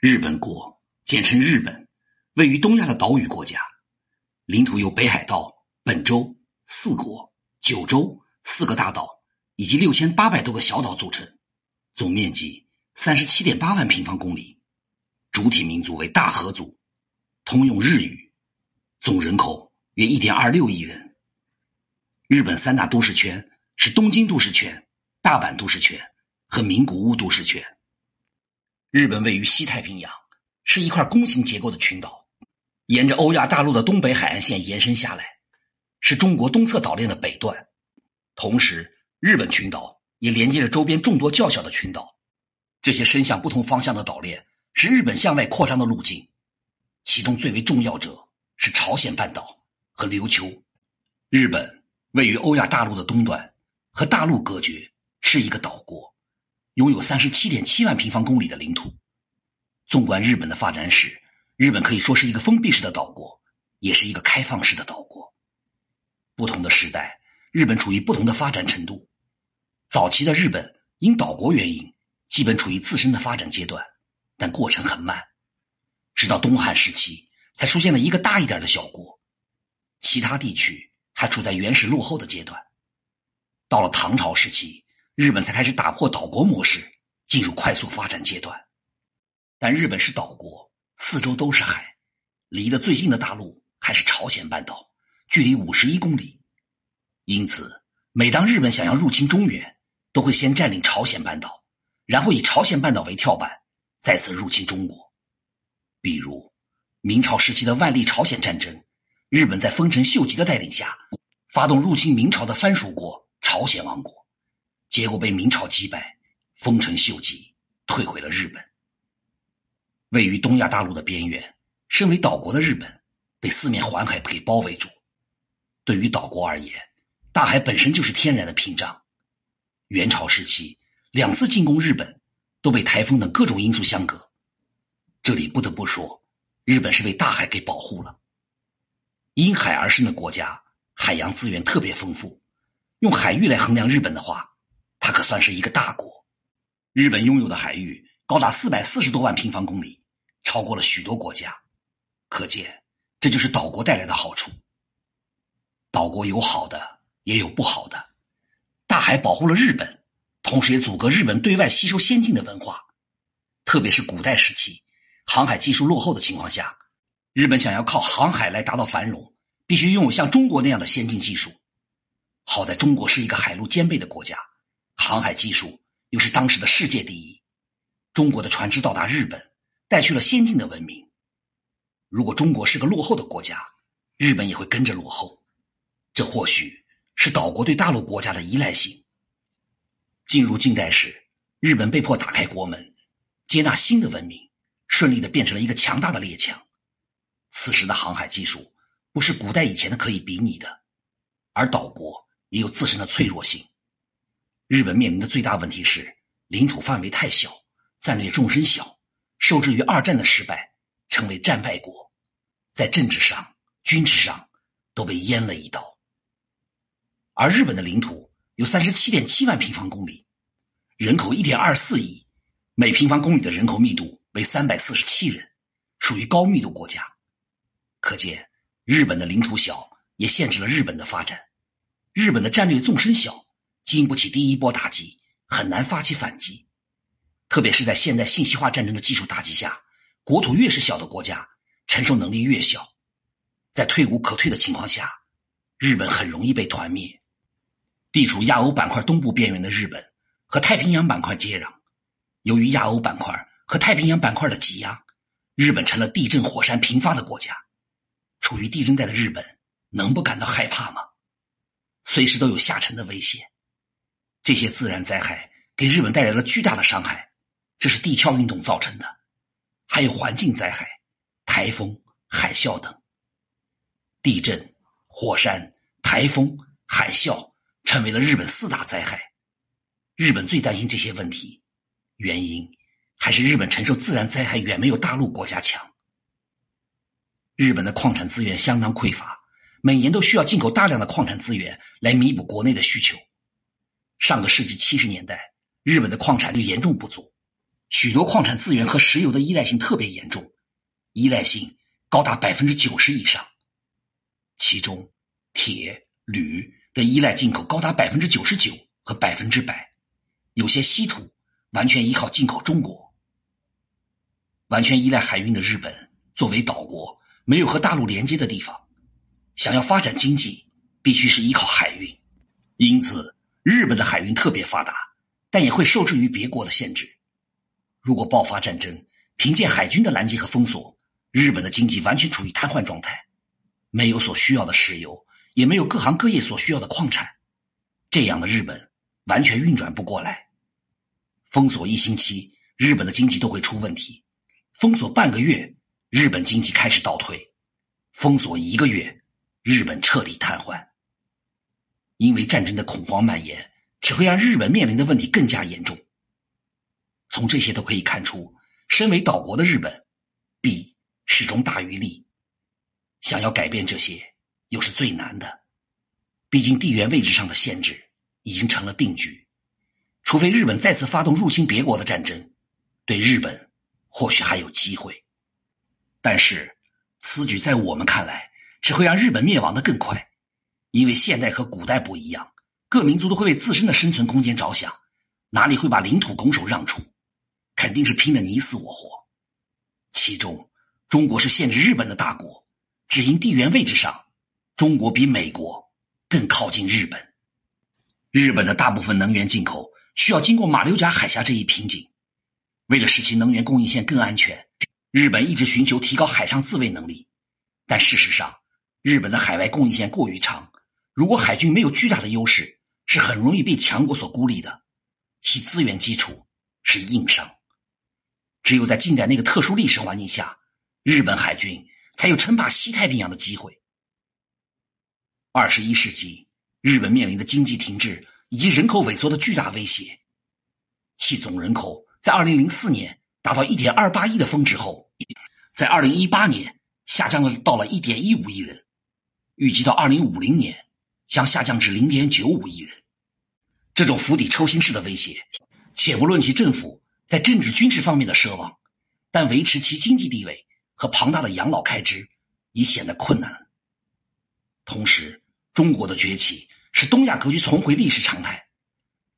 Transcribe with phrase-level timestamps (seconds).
[0.00, 1.86] 日本国简称日本，
[2.32, 3.60] 位于东亚的岛屿国家，
[4.46, 5.52] 领土由北海道、
[5.84, 6.34] 本州、
[6.64, 7.30] 四国、
[7.60, 9.06] 九州四个大岛
[9.56, 11.30] 以及六千八百多个小岛组成，
[11.92, 14.58] 总面积三十七点八万平方公里，
[15.32, 16.78] 主体民族为大和族，
[17.44, 18.32] 通用日语，
[19.00, 21.14] 总人口约一点二六亿人。
[22.26, 24.82] 日本三大都市圈是东京都市圈、
[25.20, 26.00] 大阪都市圈
[26.48, 27.62] 和名古屋都市圈。
[28.90, 30.12] 日本位于西太平洋，
[30.64, 32.26] 是一块弓形结构的群岛，
[32.86, 35.38] 沿着欧亚大陆的东北海岸线延伸下来，
[36.00, 37.68] 是中国东侧岛链的北段。
[38.34, 42.16] 同时，日本群岛也连接着周边众多较小的群岛。
[42.82, 46.28] 这些伸向不同方向的岛链是日本向外扩张的路径，
[47.04, 48.18] 其中最为重要者
[48.56, 49.56] 是朝鲜半岛
[49.92, 50.52] 和琉球。
[51.28, 53.54] 日本位于欧亚大陆的东端，
[53.92, 56.12] 和大陆隔绝，是一个岛国。
[56.80, 58.96] 拥有三十七点七万平方公里的领土。
[59.86, 61.20] 纵观日本的发展史，
[61.54, 63.38] 日本可以说是一个封闭式的岛国，
[63.80, 65.34] 也是一个开放式的岛国。
[66.36, 67.20] 不同的时代，
[67.52, 69.10] 日本处于不同的发展程度。
[69.90, 71.94] 早期的日本因岛国原因，
[72.30, 73.84] 基本处于自身的发展阶段，
[74.38, 75.22] 但过程很慢。
[76.14, 79.20] 直到东汉时期，才出现了一个大一点的小国，
[80.00, 82.58] 其他地区还处在原始落后的阶段。
[83.68, 84.86] 到了唐朝时期。
[85.20, 86.80] 日本才开始打破岛国模式，
[87.26, 88.58] 进入快速发展阶段。
[89.58, 91.94] 但日本是岛国，四周都是海，
[92.48, 94.90] 离得最近的大陆还是朝鲜半岛，
[95.28, 96.40] 距离五十一公里。
[97.26, 97.82] 因此，
[98.12, 99.76] 每当日本想要入侵中原，
[100.14, 101.64] 都会先占领朝鲜半岛，
[102.06, 103.60] 然后以朝鲜半岛为跳板，
[104.02, 105.12] 再次入侵中国。
[106.00, 106.50] 比如，
[107.02, 108.82] 明朝时期的万历朝鲜战争，
[109.28, 110.96] 日本在丰臣秀吉的带领下，
[111.46, 114.19] 发动入侵明朝的藩属国朝鲜王国。
[114.90, 116.18] 结果被明朝击败，
[116.56, 117.54] 丰臣秀吉
[117.86, 118.62] 退回了日本。
[120.08, 121.54] 位于东亚大陆的边缘，
[121.88, 123.00] 身为岛国的日本
[123.38, 124.88] 被四面环海给包围住。
[125.84, 126.74] 对于岛国而言，
[127.30, 129.00] 大海本身就是天然的屏障。
[129.86, 130.76] 元朝时期
[131.12, 132.20] 两次进攻日本，
[132.60, 134.28] 都被台风等各种因素相隔。
[135.22, 136.20] 这里不得不说，
[136.64, 138.18] 日本是被大海给保护了。
[139.34, 140.60] 因海而生的国家，
[140.94, 142.42] 海洋资源特别丰富。
[142.98, 144.49] 用海域来衡量日本的话。
[145.00, 146.24] 它可算是一个大国，
[146.92, 150.00] 日本拥有的海域高达四百四十多万平方公里，
[150.44, 151.60] 超过了许多国家。
[152.28, 152.84] 可见，
[153.18, 154.52] 这就是岛国带来的好处。
[155.90, 158.10] 岛国有好的，也有不好的。
[158.86, 160.04] 大海保护了日本，
[160.42, 162.84] 同时也阻隔日本对外吸收先进的文化。
[163.64, 164.82] 特别是古代时期，
[165.24, 166.78] 航海技术落后的情况下，
[167.32, 169.34] 日本想要靠航海来达到繁荣，
[169.66, 171.50] 必须拥有像中国那样的先进技术。
[172.44, 174.49] 好在中国是一个海陆兼备的国家。
[175.02, 175.80] 航海技术
[176.10, 177.42] 又是当时的世界第一，
[178.12, 179.50] 中国的船只到达日本，
[179.88, 181.10] 带去了先进的文明。
[182.10, 183.66] 如果中国是个落后的国家，
[184.18, 185.42] 日本也会跟着落后。
[186.12, 186.84] 这或许
[187.16, 189.02] 是岛国对大陆国家的依赖性。
[190.26, 191.26] 进入近代时，
[191.60, 192.92] 日本被迫打开国门，
[193.48, 194.50] 接纳新的文明，
[194.86, 196.62] 顺利的变成了一个强大的列强。
[197.50, 198.70] 此时的航海技术
[199.12, 200.82] 不是古代以前的可以比拟的，
[201.54, 203.64] 而岛国也有自身的脆弱性。
[204.70, 206.16] 日本面临的最大问题是
[206.46, 207.52] 领土范围太小，
[208.00, 209.00] 战略纵深小，
[209.36, 210.72] 受制于二战的失败，
[211.08, 212.12] 成为战败国，
[212.72, 214.48] 在政治上、军事上
[214.94, 215.98] 都被阉了一刀。
[217.34, 220.24] 而日本的领土有三十七点七万平方公里，
[220.96, 222.24] 人口一点二四亿，
[222.76, 225.50] 每平方公里的人口密度为三百四十七人，
[225.98, 227.04] 属于高密度国家。
[227.98, 228.48] 可见，
[228.84, 231.40] 日本的领土小也限制了日本的发展，
[232.12, 233.49] 日本的战略纵深小。
[233.98, 236.68] 经不起第一波打击，很难发起反击。
[237.48, 239.82] 特别是在现代信息化战争的技术打击下，
[240.22, 241.48] 国土越是小的国家，
[241.88, 242.88] 承受能力越小。
[243.72, 245.12] 在退无可退的情况下，
[245.76, 247.20] 日本很容易被团灭。
[248.12, 250.12] 地处亚欧板块东部边缘的日本
[250.46, 251.74] 和太平洋板块接壤，
[252.42, 255.04] 由于亚欧板块和太平洋板块的挤压，
[255.56, 257.56] 日本成了地震火山频发的国家。
[258.40, 259.58] 处于地震带的日本，
[259.90, 261.02] 能不感到害怕吗？
[262.04, 263.49] 随时都有下沉的危险。
[264.42, 267.30] 这些自然灾害给日本带来了巨大的伤害，
[267.78, 269.06] 这是地壳运动造成的，
[269.86, 270.88] 还有环境灾害、
[271.44, 273.02] 台风、海啸等。
[274.22, 274.74] 地震、
[275.06, 277.54] 火山、台风、海啸
[277.84, 279.32] 成为了日本四大灾害。
[280.16, 281.62] 日本最担心这些问题，
[282.16, 282.70] 原因
[283.18, 285.94] 还是日本承受自然灾害远没有大陆国家强。
[287.56, 289.38] 日本的矿产资源相当匮乏，
[289.82, 293.16] 每年都需要进口大量的矿产资源来弥补国内的需求。
[294.20, 297.32] 上个世纪七十年代，日本的矿产率严重不足，
[297.88, 300.52] 许多矿产资源和石油的依赖性特别严重，
[301.14, 301.74] 依赖性
[302.10, 303.44] 高达百分之九十以上。
[304.58, 305.10] 其中，
[305.54, 308.72] 铁、铝的依赖进口高达百分之九十九
[309.02, 309.90] 和百分之百，
[310.52, 311.32] 有些稀土
[311.70, 313.14] 完全依靠进口中国。
[314.68, 318.86] 完全依赖海运的日本，作为岛国，没有和大陆连接的地方，
[319.56, 320.66] 想要发展经济，
[321.00, 322.20] 必须是依靠海运。
[322.76, 324.94] 因此，日本的海运特别发达，
[325.50, 327.18] 但也会受制于别国的限制。
[328.00, 329.04] 如果爆发战争，
[329.36, 330.98] 凭借海军的拦截和封锁，
[331.30, 333.26] 日本的经济完全处于瘫痪状态，
[333.90, 337.28] 没有所需要的石油，也没有各行各业所需要的矿产，
[338.10, 338.90] 这样的日本
[339.24, 340.48] 完全运转不过来。
[341.50, 344.24] 封锁一星期，日本的经济都会出问题；
[344.72, 345.74] 封锁半个月，
[346.08, 347.36] 日本经济开始倒退；
[348.12, 349.22] 封锁一个月，
[349.62, 350.89] 日本彻底瘫痪。
[352.20, 353.70] 因为战争的恐慌蔓延，
[354.02, 355.98] 只会让日本面临的问题更加严重。
[357.30, 358.54] 从这些都可以看出，
[358.88, 360.04] 身为岛国的日本，
[360.60, 360.94] 弊
[361.24, 362.26] 始终大于利。
[363.22, 364.34] 想要改变这些，
[364.68, 365.62] 又是最难的。
[366.50, 368.10] 毕竟地缘位置上的限制
[368.42, 369.46] 已经成了定局。
[370.22, 372.52] 除非日本再次发动入侵别国的战争，
[373.06, 373.70] 对日本
[374.08, 375.24] 或许还有机会。
[376.20, 376.76] 但是，
[377.20, 378.50] 此举在我们看来，
[378.82, 380.29] 只会让日本灭亡的更快。
[380.90, 382.52] 因为现代和古代不一样，
[382.88, 384.94] 各民族都会为自身的生存空间着想，
[385.50, 387.00] 哪里会把领土拱手让出？
[387.76, 389.26] 肯定是拼的你死我活，
[390.12, 390.68] 其中
[391.08, 392.66] 中国是限制日本的大国，
[393.08, 394.26] 只因地缘位置上，
[394.76, 395.90] 中国比美国
[396.28, 397.32] 更靠近日本。
[398.30, 402.08] 日本的大部分能源进口需要经过马六甲海峡这一瓶颈，
[402.86, 404.66] 为了使其能源供应线更安全，
[405.10, 407.28] 日本一直寻求提高海上自卫能力。
[407.86, 408.58] 但事实上，
[409.02, 410.69] 日本的海外供应线过于长，
[411.20, 414.80] 如果海军没有巨大的优势，是很容易被强国所孤立的，
[415.42, 416.46] 其资源基础
[416.82, 417.58] 是硬伤。
[418.62, 420.58] 只有在近代那个特殊历史环境下，
[421.02, 423.82] 日本海军才有称霸西太平洋的机会。
[425.52, 426.48] 二十一世纪，
[426.80, 430.20] 日本面临的经济停滞以及人口萎缩的巨大威胁，
[431.18, 435.10] 其总人口在二零零四年达到一点二八亿的峰值后，
[435.74, 438.86] 在二零一八年下降了到了一点一五亿人，
[439.56, 440.86] 预计到二零五零年
[441.30, 442.94] 将下降至零点九五亿人。
[443.94, 445.46] 这种釜底抽薪式的威胁，
[445.94, 447.00] 且不论其政府。
[447.26, 448.76] 在政治军事方面的奢望，
[449.30, 450.66] 但维持其经济地位
[450.96, 452.28] 和庞大的养老开支
[452.72, 453.68] 已显得困难。
[454.84, 455.40] 同时，
[455.72, 458.66] 中国的崛起使东亚格局重回历史常态，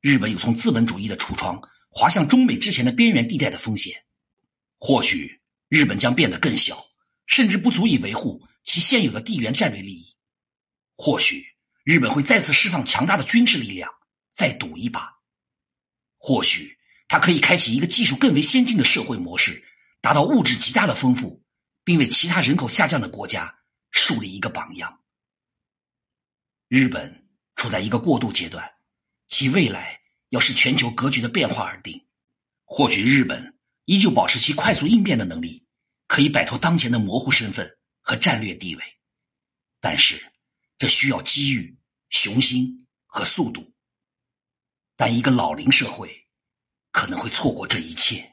[0.01, 1.61] 日本有从资本主义的橱窗
[1.91, 4.03] 滑向中美之前的边缘地带的风险。
[4.79, 6.87] 或许日本将变得更小，
[7.27, 10.15] 甚至不足以维护其现有的地缘战略利益。
[10.95, 11.45] 或许
[11.83, 13.93] 日本会再次释放强大的军事力量，
[14.31, 15.19] 再赌一把。
[16.17, 16.77] 或许。
[17.05, 19.63] 它可以开启一个技术更为先进的社会模式，
[20.01, 21.43] 达到物质极大的丰富，
[21.83, 23.55] 并为其他人口下降的国家
[23.91, 25.03] 树立一个榜样。
[26.67, 28.67] 日本处在一个过渡阶段，
[29.27, 32.03] 其未来要视全球格局的变化而定。
[32.63, 35.67] 或许日本依旧保持其快速应变的能力，
[36.07, 38.83] 可以摆脱当前的模糊身份和战略地位，
[39.79, 40.32] 但是
[40.83, 41.73] 这需要机遇、
[42.09, 43.73] 雄心和速度。
[44.97, 46.23] 但一个老龄社会。
[46.93, 48.23] 可能会错过这一切。